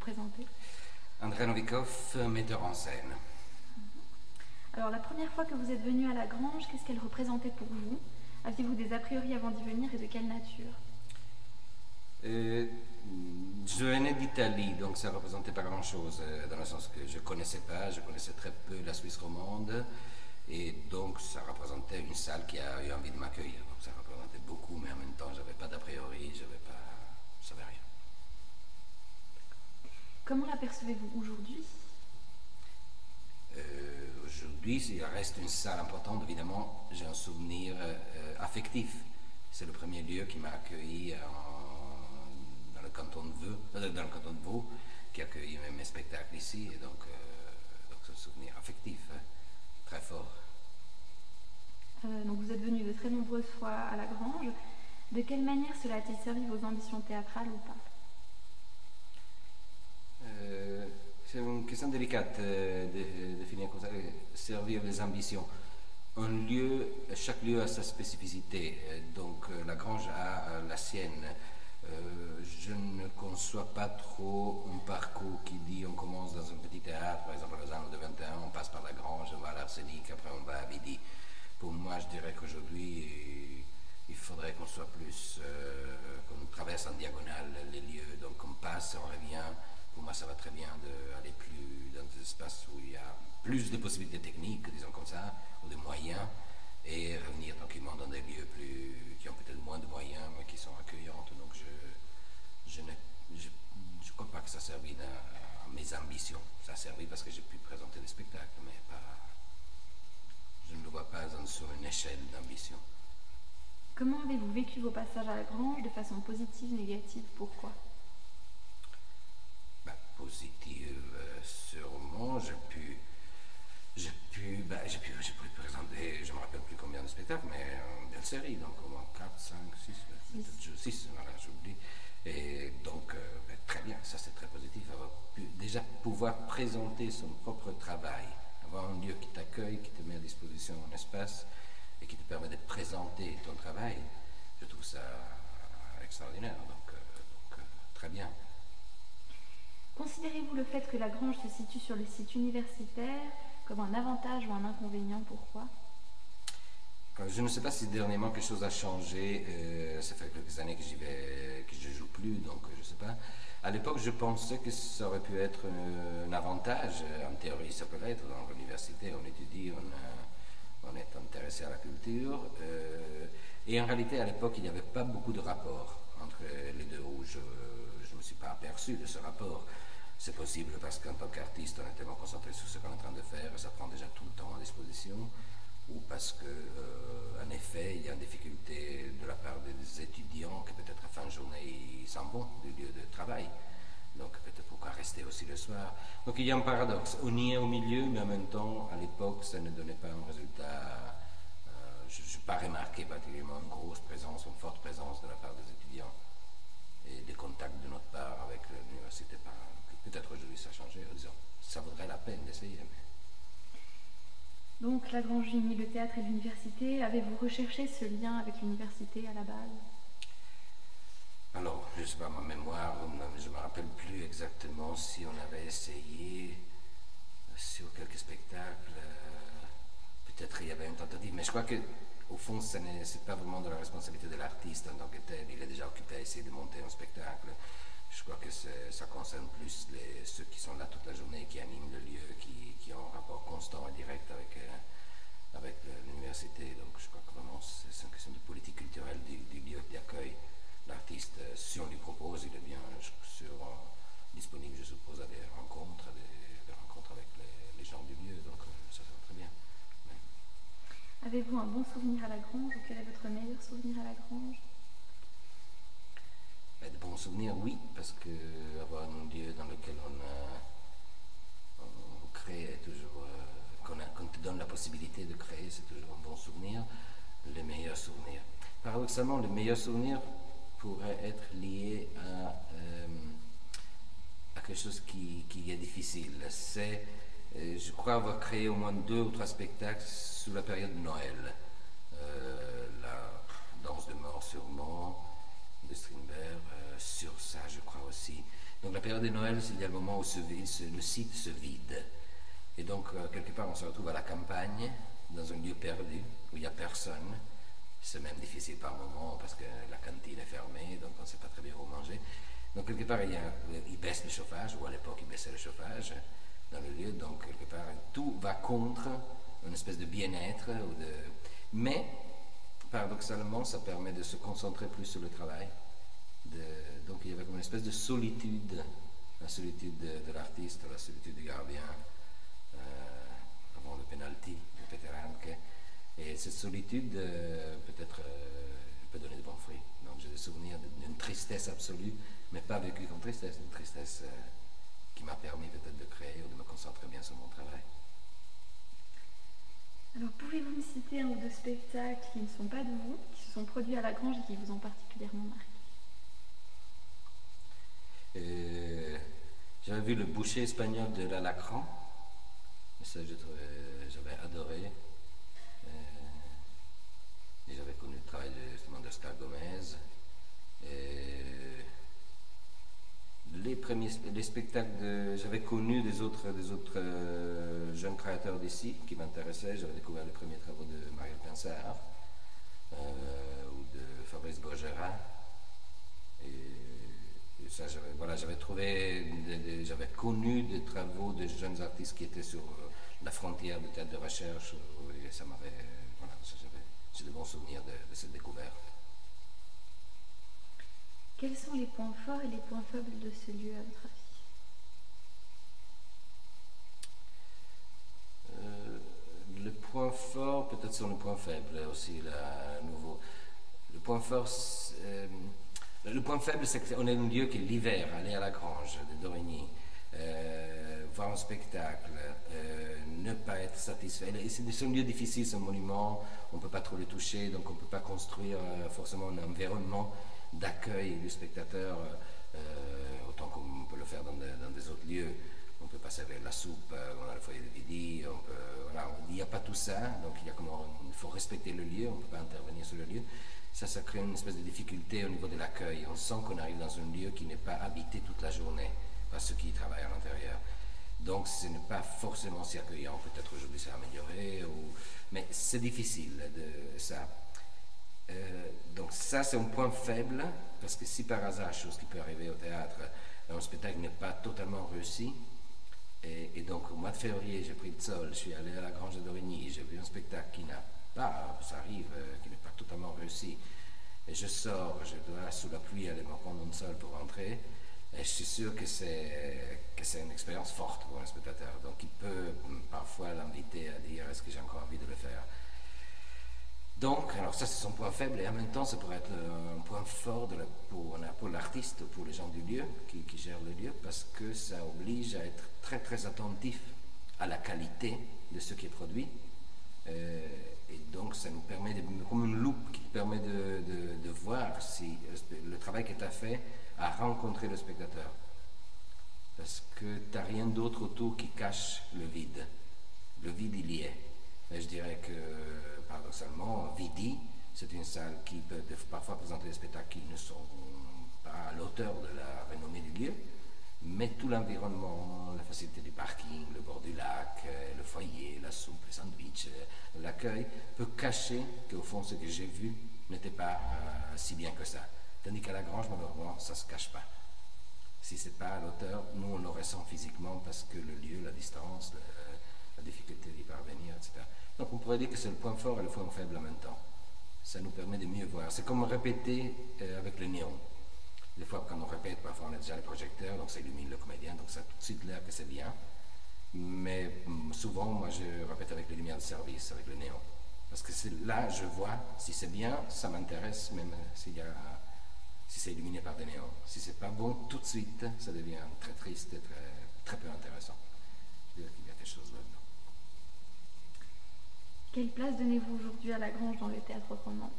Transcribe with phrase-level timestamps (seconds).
[0.00, 0.46] présenter
[1.22, 3.14] André Novikov, metteur en scène.
[4.72, 7.68] Alors la première fois que vous êtes venu à la Grange, qu'est-ce qu'elle représentait pour
[7.68, 7.98] vous?
[8.44, 10.72] Aviez-vous des a priori avant d'y venir et de quelle nature?
[12.24, 12.66] Euh,
[13.66, 17.16] je venais d'Italie, donc ça ne représentait pas grand-chose, euh, dans le sens que je
[17.16, 19.84] ne connaissais pas, je connaissais très peu la Suisse romande,
[20.48, 23.60] et donc ça représentait une salle qui a eu envie de m'accueillir.
[23.68, 26.44] Donc ça représentait beaucoup, mais en même temps, j'avais pas d'a priori, je
[27.46, 27.89] savais rien.
[30.30, 31.58] Comment l'apercevez-vous aujourd'hui?
[33.56, 38.94] Euh, Aujourd'hui, il reste une salle importante, évidemment, j'ai un souvenir euh, affectif.
[39.50, 44.08] C'est le premier lieu qui m'a accueilli en- dans le canton de euh, dans le
[44.08, 44.64] canton de Vaud,
[45.12, 49.18] qui a accueilli mes, spectacles ici, et donc, euh, donc c'est un souvenir affectif, hein,
[49.86, 50.30] très fort.
[52.04, 54.46] Euh, Donc vous êtes venu de très nombreuses fois à la Grange.
[55.10, 57.74] De quelle manière cela a-t-il servi vos ambitions théâtrales ou pas
[60.42, 60.86] Euh,
[61.30, 65.46] c'est une question délicate euh, de, de finir comme ça, euh, servir les ambitions.
[66.16, 70.76] Un lieu, chaque lieu a sa spécificité, euh, donc euh, la Grange a euh, la
[70.76, 71.26] sienne.
[72.62, 77.24] Je ne conçois pas trop un parcours qui dit on commence dans un petit théâtre,
[77.24, 80.08] par exemple à Lausanne de 21, on passe par la Grange, on va à l'Arsenic,
[80.10, 81.00] après on va à Vidi.
[81.58, 83.64] Pour moi, je dirais qu'aujourd'hui,
[84.08, 85.40] il faudrait qu'on soit plus,
[86.28, 89.42] qu'on traverse en diagonale les lieux, donc on passe, on revient.
[90.02, 93.70] Moi, ça va très bien d'aller plus dans des espaces où il y a plus
[93.70, 95.34] de possibilités techniques, disons comme ça,
[95.64, 96.26] ou de moyens,
[96.84, 100.56] et revenir tranquillement dans des lieux plus, qui ont peut-être moins de moyens, mais qui
[100.58, 101.24] sont accueillants.
[101.38, 101.54] Donc
[102.66, 102.92] je, ne
[103.36, 103.48] je,
[104.04, 106.40] je crois pas que ça a servi à, à mes ambitions.
[106.64, 108.72] Ça a servi parce que j'ai pu présenter des spectacles, mais
[110.68, 112.76] je ne le vois pas sur une échelle d'ambition.
[113.94, 117.24] Comment avez-vous vécu vos passages à la Grange de façon positive, négative?
[117.36, 117.72] Pourquoi?
[120.20, 122.38] Positive, euh, sûrement.
[122.38, 122.98] J'ai pu,
[123.96, 125.12] j'ai pu, bah, j'ai pu,
[125.56, 128.88] présenter, je me rappelle plus combien de spectacles, mais euh, une belle série, donc au
[128.88, 129.92] moins 4, 5, 6,
[130.32, 131.76] peut-être 6, voilà, j'oublie.
[132.26, 137.10] Et donc, euh, bah, très bien, ça c'est très positif, avoir pu déjà pouvoir présenter
[137.10, 138.24] son propre travail,
[138.66, 141.46] avoir un lieu qui t'accueille, qui te met à disposition un espace
[142.02, 143.96] et qui te permet de présenter ton travail.
[144.60, 145.00] Je trouve ça
[146.02, 147.62] extraordinaire, donc, euh, donc, euh,
[147.94, 148.28] très bien.
[150.00, 153.20] Considérez-vous le fait que la Grange se situe sur le site universitaire
[153.68, 155.22] comme un avantage ou un inconvénient?
[155.28, 155.66] Pourquoi?
[157.20, 159.44] Euh, Je ne sais pas si dernièrement quelque chose a changé.
[159.46, 162.84] euh, ça fait quelques années que j'y vais, je joue plus, donc euh, je ne
[162.84, 163.14] sais pas.
[163.62, 167.04] À l'époque, je pensais que ça aurait pu être un avantage.
[167.30, 168.22] En théorie, ça peut l'être.
[168.26, 169.70] Dans l'université, on étudie,
[170.82, 172.40] on, est intéressé à la culture.
[173.66, 176.42] et en réalité, à l'époque, il n'y avait pas beaucoup de rapport entre
[176.78, 179.66] les deux, où je ne me suis pas aperçu de ce rapport.
[180.22, 182.96] C'est possible parce qu'en tant qu'artiste, on est tellement concentré sur ce qu'on est en
[182.98, 185.16] train de faire, ça prend déjà tout le temps à disposition
[185.88, 190.02] ou parce que, euh, en effet, il y a une difficulté de la part des
[190.02, 191.64] étudiants que peut-être à fin de journée
[192.02, 193.48] ils s'en vont du lieu de travail.
[194.14, 195.94] Donc peut-être pourquoi rester aussi le soir.
[196.26, 197.16] Donc il y a un paradoxe.
[197.22, 200.08] On y est au milieu, mais en même temps, à l'époque, ça ne donnait pas
[200.08, 201.16] un résultat.
[201.66, 205.54] euh, je n'ai pas remarqué particulièrement une grosse présence, une forte présence de la part
[205.54, 206.12] des étudiants
[207.08, 209.36] et des contacts de notre part avec l'université.
[209.36, 209.50] Pas-
[210.02, 212.78] Peut-être aujourd'hui ça a changé, en disant ça vaudrait la peine d'essayer.
[212.78, 212.86] mais-
[214.88, 217.02] Donc la Grange unit le théâtre et l'université.
[217.02, 219.76] Avez-vous recherché ce lien avec l'université à la base?
[221.54, 222.94] Alors, je ne sais pas, ma mémoire,
[223.38, 226.56] je ne me rappelle plus exactement si on avait essayé
[227.56, 228.92] sur quelques spectacles.
[228.98, 229.66] euh,
[230.36, 231.74] Peut-être il y avait une tentative, mais je crois que
[232.30, 235.44] au fond, ce n'est pas vraiment de la responsabilité de l'artiste en tant que tel.
[235.50, 237.48] Il est déjà occupé à essayer de monter un spectacle.
[238.10, 241.60] Je crois que ça concerne plus les, ceux qui sont là toute la journée, qui
[241.60, 246.10] animent le lieu, qui, qui ont un rapport constant et direct avec, euh, avec le-
[246.12, 246.74] l'université.
[246.74, 250.34] Donc je crois que vraiment c'est une question de politique culturelle du, du lieu d'accueil.
[250.88, 253.64] L'artiste, euh, si on lui propose, il est bien euh,
[254.34, 258.36] disponible, je suppose, à des rencontres, à des, rencontres avec les, gens du lieu.
[258.44, 259.48] Donc euh, ça, va très bien.
[261.26, 262.74] Avez-vous un bon souvenir à la Grange?
[262.76, 264.56] Ou quel est votre meilleur souvenir à la Grange?
[266.88, 268.30] De bons souvenirs, oui, parce que
[268.80, 274.58] avoir un lieu dans lequel on, a, on crée est toujours, euh, qu'on, te donne
[274.58, 276.82] la possibilité de créer, c'est toujours un bon souvenir.
[277.54, 278.42] Les meilleurs souvenirs.
[278.82, 280.20] Paradoxalement, les meilleurs souvenirs
[280.78, 283.06] pourraient être liés à, euh,
[284.56, 286.34] à quelque chose qui, qui est difficile.
[286.48, 287.06] C'est,
[287.56, 291.00] euh, je crois avoir créé au moins deux ou trois spectacles sous la période de
[291.00, 291.54] Noël.
[293.02, 293.42] La
[293.82, 295.29] danse de mort sûrement,
[295.90, 298.42] de Strindberg, euh, sur ça je crois aussi.
[298.82, 302.02] Donc la période de Noël, c'est le moment où le site se vide.
[302.78, 304.90] Et donc, euh, quelque part, on se retrouve à la campagne,
[305.30, 306.22] dans un lieu perdu,
[306.52, 307.36] où il n'y a personne.
[308.00, 311.36] C'est même difficile par moment parce que la cantine est fermée, donc on ne sait
[311.36, 312.18] pas très bien où manger.
[312.74, 313.52] Donc, quelque part, il, y a,
[313.88, 316.14] il baisse le chauffage, ou à l'époque, il baissait le chauffage
[316.72, 317.12] dans le lieu.
[317.12, 317.84] Donc, quelque part,
[318.14, 319.08] tout va contre
[319.66, 320.68] une espèce de bien-être.
[320.68, 321.12] De...
[321.74, 322.06] Mais,
[322.90, 325.68] paradoxalement, ça permet de se concentrer plus sur le travail.
[327.06, 328.82] Donc, il y avait comme une espèce de solitude,
[329.40, 331.82] la solitude de, l'artiste, la solitude du gardien,
[332.74, 332.78] euh,
[333.78, 335.56] avant le penalty de Peter Hanke.
[336.18, 338.74] Et cette solitude, euh, peut-être, euh,
[339.12, 339.80] peut donner de bons fruits.
[340.04, 342.14] Donc, j'ai des souvenirs d'une tristesse absolue,
[342.52, 344.22] mais pas vécue comme tristesse, une tristesse
[345.14, 347.80] qui m'a permis peut-être de créer ou de me concentrer bien sur mon travail.
[350.16, 353.44] Alors, pouvez-vous me citer un ou deux spectacles qui ne sont pas de vous, qui
[353.44, 355.64] se sont produits à la Grange et qui vous ont particulièrement marqué?
[358.36, 359.18] Euh,
[359.86, 361.86] J'avais vu le boucher espagnol de la Lacran.
[363.04, 364.92] Ça, j'avais adoré.
[365.86, 365.90] Euh,
[367.70, 369.96] et j'avais connu le travail de, justement d'Oscar Gomez.
[373.54, 379.16] Les premiers les spectacles, j'avais connu des autres, des autres euh, jeunes créateurs d'ici qui
[379.16, 379.76] m'intéressaient.
[379.76, 381.96] J'avais découvert les premiers travaux de Marielle Pinsard
[382.92, 382.96] euh,
[383.72, 385.12] ou de Fabrice Gogera.
[386.44, 389.24] Et, ça, j'avais, voilà, trouvé,
[389.84, 392.90] j'avais connu des travaux de jeunes artistes qui étaient sur euh,
[393.24, 394.74] la frontière du théâtre de recherche.
[395.24, 395.72] Et ça m'avait,
[396.18, 396.34] voilà,
[397.16, 398.74] j'ai de bons souvenirs de cette découverte.
[401.40, 404.20] Quels sont les points forts et les points faibles de ce lieu à votre avis
[408.62, 408.98] euh,
[409.64, 413.18] Le point fort, peut-être sur le point faible aussi, là, à nouveau.
[413.94, 414.46] Le point fort,
[415.02, 415.26] euh,
[416.04, 418.98] le point faible, c'est qu'on est un lieu qui est l'hiver, aller à la grange
[419.10, 419.64] de Dorigny,
[420.12, 422.10] euh, voir un spectacle,
[423.16, 424.30] ne pas être satisfait.
[424.50, 426.22] C'est un lieu difficile, un monument,
[426.52, 428.58] on ne peut pas trop le toucher, donc on ne peut pas construire
[428.90, 430.12] forcément un environnement
[430.52, 431.98] d'accueil du spectateur,
[432.54, 432.58] euh,
[433.28, 435.34] autant qu'on peut le faire dans, des autres lieux.
[435.82, 438.28] On peut pas servir la soupe, euh, on a le foyer de peut,
[438.92, 441.72] voilà, il n'y a pas tout ça, donc il, y a comment, il faut respecter
[441.72, 443.22] le lieu, on ne peut pas intervenir sur le lieu.
[443.72, 446.04] Ça, ça crée une espèce de difficulté au niveau de l'accueil.
[446.10, 448.90] On sent qu'on arrive dans un lieu qui n'est pas habité toute la journée
[449.30, 450.58] par ceux qui travaillent à l'intérieur.
[451.20, 453.18] Donc ce n'est pas forcément si accueillant.
[453.18, 454.64] Peut-être aujourd'hui c'est amélioré,
[455.32, 457.28] mais c'est difficile de ça.
[458.30, 460.44] Euh, donc ça, c'est un point faible,
[460.80, 463.00] parce que si par hasard, chose qui peut arriver au théâtre,
[463.50, 465.32] un spectacle n'est pas totalement réussi,
[466.22, 468.90] et, donc au mois de février, j'ai pris le sol, je suis allé à la
[468.90, 470.82] Grange Dorigny, j'ai vu un spectacle qui n'a
[471.14, 473.56] pas, ça arrive, euh, qui n'est pas totalement réussi,
[474.28, 477.58] et je sors, je dois sous la pluie aller me prendre un sol pour rentrer,
[478.16, 481.72] et je suis sûr que c'est, que c'est une expérience forte pour un spectateur.
[481.82, 482.52] Donc il peut
[482.90, 485.44] parfois l'inviter à dire est-ce que j'ai encore envie de le faire?
[487.00, 489.80] Donc, alors ça c'est son point faible et en même temps ça pourrait être un
[489.80, 490.56] point fort de
[490.90, 495.34] pour, l'artiste, pour les gens du lieu qui, gèrent le lieu, parce que ça oblige
[495.34, 496.78] à être très très attentif
[497.38, 498.16] à la qualité
[498.52, 499.26] de ce qui est produit.
[500.08, 500.46] Euh,
[500.90, 505.18] et donc ça nous permet, de, comme une loupe qui permet de, voir si
[505.64, 506.60] le travail qui est fait
[506.98, 508.30] a rencontré le spectateur.
[509.56, 512.66] Parce que tu n'as rien d'autre autour qui cache le vide.
[513.42, 514.29] Le vide il y est.
[514.72, 517.38] Et je dirais que paradoxalement, Vidi,
[517.74, 520.66] c'est une salle qui peut parfois présenter des spectacles qui ne sont
[521.42, 523.34] pas à l'auteur de la renommée du lieu,
[524.02, 528.70] mais tout l'environnement, la facilité du parking, le bord du lac, euh, le foyer, la
[528.70, 532.92] soupe, les sandwichs, euh, l'accueil, peut cacher qu'au fond, ce que j'ai vu
[533.28, 535.00] n'était pas euh, si bien que ça.
[535.42, 537.22] Tandis qu'à la grange, malheureusement, ça ne se cache pas.
[538.22, 541.44] Si ce n'est pas à l'auteur, nous, on le ressent physiquement parce que le lieu,
[541.44, 542.12] la distance,
[542.96, 544.32] la difficulté d'y parvenir, etc.
[544.78, 546.78] Donc on pourrait dire que c'est le point fort et le point faible en même
[546.82, 546.98] temps.
[547.62, 548.72] Ça nous permet de mieux voir.
[548.72, 550.72] C'est comme répéter euh, avec le néon.
[551.56, 554.16] Des fois, quand on répète, parfois on a déjà les projecteurs, donc ça illumine le
[554.16, 555.92] comédien, donc ça a tout de suite l'air que c'est bien.
[556.72, 560.40] Mais mm, souvent, moi, je répète avec les lumières de service, avec le néon.
[560.88, 561.12] Parce que
[561.44, 564.64] là, je vois, si c'est bien, ça m'intéresse, même s'il y a,
[565.68, 566.70] si c'est illuminé par des néons.
[566.86, 569.92] Si c'est pas bon, tout de suite, ça devient très triste très,
[570.24, 570.96] très peu intéressant.
[571.70, 572.69] Je dirais qu'il y a quelque chose là-dedans.
[575.12, 577.70] Quelle place donnez-vous aujourd'hui à la Grange dans le théâtre roman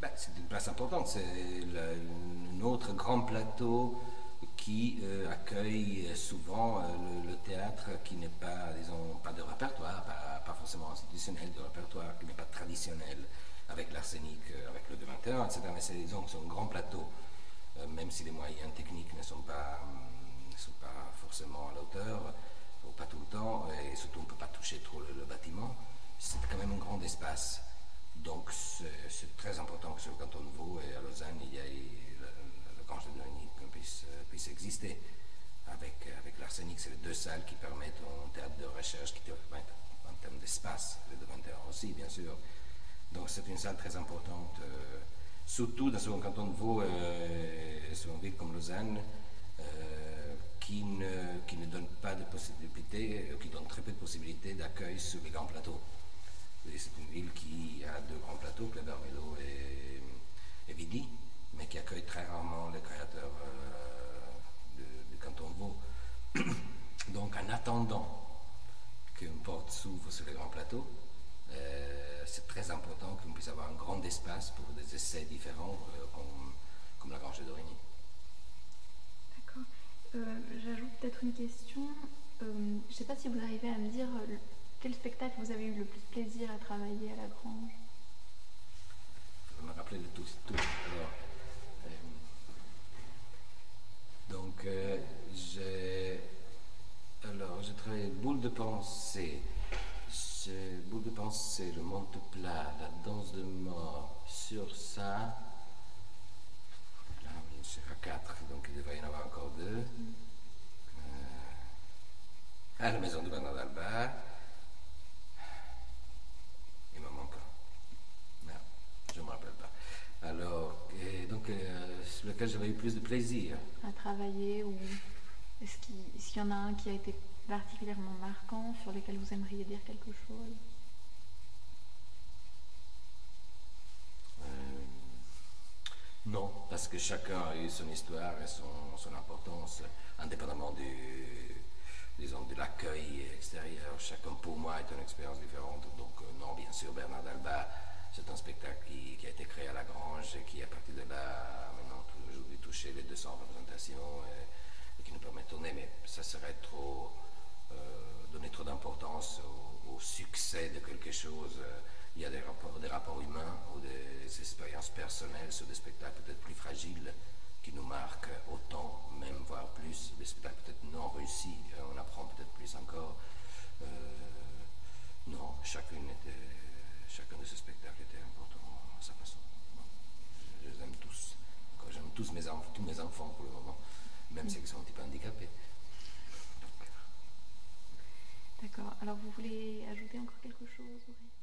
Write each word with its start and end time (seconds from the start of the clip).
ben, 0.00 0.10
C'est 0.14 0.36
une 0.36 0.44
place 0.44 0.68
importante. 0.68 1.08
C'est 1.08 1.24
un 1.24 2.60
autre 2.60 2.92
grand 2.92 3.22
plateau 3.22 3.98
qui 4.58 4.98
euh, 5.02 5.30
accueille 5.30 6.10
souvent 6.14 6.80
euh, 6.80 6.84
le, 7.26 7.36
théâtre 7.36 7.90
qui 8.04 8.16
n'est 8.16 8.28
pas, 8.28 8.72
disons, 8.78 9.16
pas 9.22 9.32
de 9.32 9.42
répertoire, 9.42 10.04
pas, 10.44 10.54
forcément 10.54 10.92
institutionnel, 10.92 11.50
de 11.52 11.62
répertoire 11.62 12.18
qui 12.18 12.26
n'est 12.26 12.34
pas 12.34 12.44
traditionnel, 12.44 13.18
avec 13.68 13.92
l'arsenic, 13.92 14.40
euh, 14.50 14.68
avec 14.68 14.82
le 14.90 14.96
21, 14.96 15.46
etc. 15.46 15.60
Mais 15.74 15.80
c'est, 15.80 15.94
disons, 15.94 16.24
un 16.24 16.46
grand 16.46 16.66
plateau. 16.66 17.04
même 17.88 18.10
si 18.10 18.24
les 18.24 18.30
moyens 18.30 18.72
techniques 18.74 19.12
ne 19.16 19.22
sont 19.22 19.42
pas, 19.42 19.80
ne 20.50 20.56
sont 20.56 20.76
pas 20.80 21.12
forcément 21.20 21.70
à 21.70 21.74
la 21.74 21.80
hauteur, 21.82 22.34
ou 22.86 22.92
pas 22.92 23.06
tout 23.06 23.18
le 23.18 23.26
temps, 23.26 23.66
et 23.72 23.90
surtout 24.04 24.20
on 24.20 24.22
ne 24.22 24.28
peut 24.28 24.34
pas 24.36 24.48
toucher 24.48 24.78
trop 24.80 25.00
le, 25.00 25.24
bâtiment, 25.24 25.74
c'est 26.18 26.38
quand 26.50 26.58
même 26.58 26.72
un 26.72 26.76
grand 26.76 27.00
espace. 27.02 27.62
Donc 28.16 28.50
c'est 28.52 29.36
très 29.36 29.58
important 29.58 29.92
que 29.92 30.00
sur 30.00 30.12
le 30.12 30.18
canton 30.18 30.40
de 30.40 30.50
Vaud 30.56 30.78
et 30.86 30.94
à 30.94 31.00
Lausanne, 31.00 31.40
il 31.42 31.54
y 31.54 31.56
ait 31.56 31.88
le, 32.20 32.84
Grange 32.86 33.04
de 33.06 33.68
puisse, 33.72 34.04
euh, 34.10 34.22
puisse 34.28 34.48
exister. 34.48 35.00
Avec, 35.68 35.96
avec 36.20 36.38
l'arsenic, 36.38 36.78
c'est 36.78 36.90
les 36.90 36.96
deux 36.96 37.14
salles 37.14 37.44
qui 37.46 37.54
permettent 37.54 38.02
un 38.04 38.28
théâtre 38.28 38.56
de 38.60 38.66
recherche 38.66 39.14
qui 39.14 39.20
permettent 39.20 39.72
en 40.06 40.12
termes 40.20 40.38
d'espace, 40.38 40.98
le 41.10 41.16
21 41.26 41.70
aussi 41.70 41.92
bien 41.92 42.08
sûr. 42.08 42.36
Donc 43.12 43.30
c'est 43.30 43.46
une 43.48 43.56
salle 43.56 43.76
très 43.76 43.96
importante, 43.96 44.60
euh, 44.60 45.00
surtout 45.46 45.90
dans 45.90 46.14
un 46.14 46.20
canton 46.20 46.48
de 46.48 46.56
Vaud 46.56 46.82
euh, 46.82 47.94
sur 47.94 48.12
une 48.12 48.20
ville 48.20 48.34
comme 48.34 48.52
Lausanne, 48.52 48.98
euh, 49.60 49.93
qui, 50.64 50.82
ne, 50.82 51.40
qui 51.46 51.56
ne 51.56 51.66
donne 51.66 51.86
pas 52.00 52.14
de 52.14 52.24
possibilités, 52.24 53.28
euh, 53.30 53.36
qui 53.40 53.48
donne 53.48 53.66
très 53.66 53.82
peu 53.82 53.92
de 53.92 53.96
possibilités 53.96 54.54
d'accueil 54.54 54.98
sur 54.98 55.20
les 55.22 55.30
grands 55.30 55.46
plateaux. 55.46 55.80
C'est 56.66 56.98
une 56.98 57.10
ville 57.12 57.32
qui 57.32 57.84
a 57.84 58.00
deux 58.00 58.16
grands 58.18 58.36
plateaux, 58.36 58.66
Cléber-Mélo 58.68 59.36
et, 59.40 60.70
et 60.70 60.74
Vidi, 60.74 61.06
mais 61.54 61.66
qui 61.66 61.78
accueille 61.78 62.04
très 62.04 62.24
rarement 62.24 62.70
les 62.70 62.80
créateurs 62.80 63.30
euh, 63.44 64.82
du 65.10 65.16
canton 65.18 65.50
de 65.50 65.58
Vaud. 65.58 65.76
Donc 67.08 67.34
en 67.36 67.52
attendant 67.52 68.24
qu'une 69.14 69.38
porte 69.42 69.70
s'ouvre 69.70 70.10
sur 70.10 70.24
les 70.26 70.32
grands 70.32 70.48
plateaux, 70.48 70.86
euh, 71.50 72.22
c'est 72.26 72.46
très 72.46 72.70
important 72.70 73.16
qu'on 73.22 73.32
puisse 73.32 73.48
avoir 73.48 73.68
un 73.68 73.74
grand 73.74 74.02
espace 74.02 74.50
pour 74.50 74.64
des 74.74 74.94
essais 74.94 75.24
différents 75.26 75.78
euh, 75.98 76.06
comme, 77.00 77.10
la 77.10 77.18
Grange 77.18 77.44
Dorigny. 77.46 77.74
Euh, 80.14 80.38
J'ajoute 80.64 80.90
peut-être 81.00 81.22
une 81.24 81.32
question. 81.32 81.82
Euh, 82.42 82.46
je 82.88 82.92
ne 82.92 82.96
sais 82.96 83.04
pas 83.04 83.16
si 83.16 83.28
vous 83.28 83.38
arrivez 83.38 83.68
à 83.68 83.78
me 83.78 83.88
dire 83.88 84.06
euh, 84.06 84.36
quel 84.80 84.94
spectacle 84.94 85.34
vous 85.38 85.50
avez 85.50 85.64
eu 85.66 85.74
le 85.74 85.84
plus 85.84 86.00
plaisir 86.12 86.50
à 86.50 86.58
travailler 86.58 87.12
à 87.12 87.16
la 87.16 87.28
Grange? 87.28 87.72
Je 89.58 89.66
me 89.66 89.72
rappelais 89.72 89.98
de 89.98 90.06
tout. 90.14 90.26
tout. 90.46 90.54
Alors, 90.54 91.10
donc, 94.30 94.66
j'ai 95.34 96.20
alors, 97.24 97.62
j'ai 97.62 97.72
travaillé 97.74 98.06
Boule 98.08 98.40
de 98.40 98.48
pensée. 98.48 99.40
Boule 100.90 101.02
de 101.04 101.10
pensée, 101.10 101.72
le 101.72 101.82
monte 101.82 102.18
plat, 102.32 102.74
la 102.78 102.90
danse 103.04 103.32
de 103.32 103.42
mort. 103.42 104.22
Sur 104.28 104.74
ça, 104.76 105.36
suis 107.64 107.80
à 107.90 107.94
4, 108.02 108.34
donc 108.50 108.66
il 108.68 108.76
devrait 108.76 108.98
y 108.98 109.00
en 109.00 109.04
avoir 109.04 109.26
encore 109.26 109.50
deux. 109.56 109.84
Euh, 110.98 111.04
à 112.78 112.92
la 112.92 112.98
maison 112.98 113.22
de 113.22 113.30
Bernard 113.30 113.54
d'Alba. 113.54 114.12
Il 116.94 117.00
me 117.00 117.08
manque 117.08 117.32
un. 117.34 118.48
Non, 118.48 118.60
je 119.14 119.20
ne 119.20 119.24
me 119.24 119.30
rappelle 119.30 119.52
pas. 119.52 119.70
Alors, 120.28 120.88
et 121.00 121.26
donc, 121.26 121.48
euh, 121.48 122.04
sur 122.04 122.28
lequel 122.28 122.48
j'avais 122.48 122.68
eu 122.68 122.74
plus 122.74 122.94
de 122.94 123.00
plaisir. 123.00 123.56
à 123.86 123.92
travailler 123.92 124.62
ou 124.64 124.76
est-ce 125.62 125.78
qu'il 125.78 125.96
est-ce 126.16 126.28
qu'il 126.28 126.42
y 126.42 126.44
en 126.44 126.50
a 126.50 126.54
un 126.54 126.74
qui 126.74 126.90
a 126.90 126.92
été 126.92 127.14
particulièrement 127.48 128.14
marquant 128.20 128.74
sur 128.82 128.92
lequel 128.92 129.16
vous 129.18 129.32
aimeriez 129.32 129.64
dire 129.64 129.78
quelque 129.86 130.12
chose? 130.28 130.54
Euh, 134.42 134.46
non, 136.26 136.50
parce 136.74 136.88
que 136.88 136.98
chacun 136.98 137.40
a 137.40 137.54
eu 137.54 137.70
son 137.70 137.88
histoire 137.88 138.34
et 138.42 138.48
son, 138.48 139.14
importance, 139.14 139.84
indépendamment 140.18 140.72
du, 140.72 141.54
disons, 142.18 142.42
de 142.50 142.56
l'accueil 142.56 143.28
extérieur. 143.32 143.94
Chacun, 143.96 144.34
pour 144.42 144.58
moi, 144.58 144.80
est 144.80 144.92
une 144.92 145.00
expérience 145.00 145.38
différente. 145.38 145.86
Donc, 145.96 146.10
euh, 146.20 146.24
non, 146.40 146.52
bien 146.56 146.72
sûr, 146.72 146.92
Bernard 146.92 147.22
d'Alba, 147.22 147.68
c'est 148.12 148.28
un 148.28 148.34
spectacle 148.34 148.84
qui, 148.88 149.24
a 149.24 149.30
été 149.30 149.44
créé 149.44 149.68
à 149.68 149.72
la 149.72 149.84
Grange 149.84 150.34
et 150.34 150.42
qui, 150.50 150.64
à 150.64 150.66
partir 150.66 150.96
de 150.96 151.08
là, 151.08 151.70
maintenant, 151.76 152.02
aujourd'hui, 152.28 152.58
touché 152.58 152.92
les 152.92 153.04
200 153.04 153.38
représentations 153.40 154.24
et, 154.98 155.02
qui 155.04 155.12
nous 155.12 155.20
permet 155.20 155.42
de 155.42 155.48
tourner. 155.48 155.72
Mais 155.74 155.88
ça 156.04 156.24
serait 156.24 156.56
trop, 156.60 157.12
euh, 157.70 157.76
donner 158.32 158.50
trop 158.50 158.64
d'importance 158.64 159.40
au, 159.44 159.94
au 159.94 160.00
succès 160.00 160.70
de 160.70 160.80
quelque 160.80 161.12
chose. 161.12 161.56
Euh, 161.60 161.78
Il 162.16 162.22
y 162.22 162.24
a 162.24 162.30
des 162.30 162.40
rapports, 162.40 162.78
des 162.78 162.88
rapports 162.88 163.20
humains 163.20 163.58
ou 163.74 163.80
des 163.80 164.40
expériences 164.40 164.90
personnelles 164.90 165.52
sur 165.52 165.66
des 165.66 165.74
spectacles 165.74 166.22
peut-être 166.22 166.40
plus 166.40 166.54
fragiles 166.54 167.12
qui 167.62 167.72
nous 167.72 167.82
marquent 167.82 168.30
autant, 168.52 169.00
même 169.18 169.42
voire 169.48 169.66
plus. 169.70 170.12
Des 170.18 170.24
spectacles 170.24 170.62
peut-être 170.64 170.84
non 170.92 171.08
réussis, 171.08 171.56
euh, 171.76 171.82
on 171.92 171.98
apprend 171.98 172.26
peut-être 172.26 172.50
plus 172.52 172.74
encore. 172.76 173.16
Euh, 173.82 173.86
non, 175.26 175.54
chacune 175.64 176.08
chacun 177.08 177.36
de 177.38 177.44
ces 177.44 177.56
spectacles 177.56 178.02
était 178.02 178.22
important 178.22 178.60
à 178.98 179.02
sa 179.02 179.12
façon. 179.14 179.38
Je, 180.62 180.68
les 180.68 180.82
aime 180.82 180.94
tous. 181.00 181.36
J'aime 181.90 182.10
tous 182.14 182.32
mes, 182.32 182.42
tous 182.74 182.82
mes 182.82 183.00
enfants 183.00 183.28
pour 183.36 183.44
le 183.44 183.52
moment, 183.52 183.78
même 184.32 184.48
ceux 184.48 184.60
qui 184.60 184.66
sont 184.66 184.78
un 184.78 184.82
petit 184.82 184.92
peu 184.92 185.02
handicapés. 185.02 185.48
D'accord. 188.62 188.94
Alors 189.02 189.16
vous 189.16 189.30
voulez 189.30 189.84
ajouter 189.90 190.18
encore 190.18 190.40
quelque 190.42 190.66
chose 190.66 191.02
Aurélie 191.08 191.33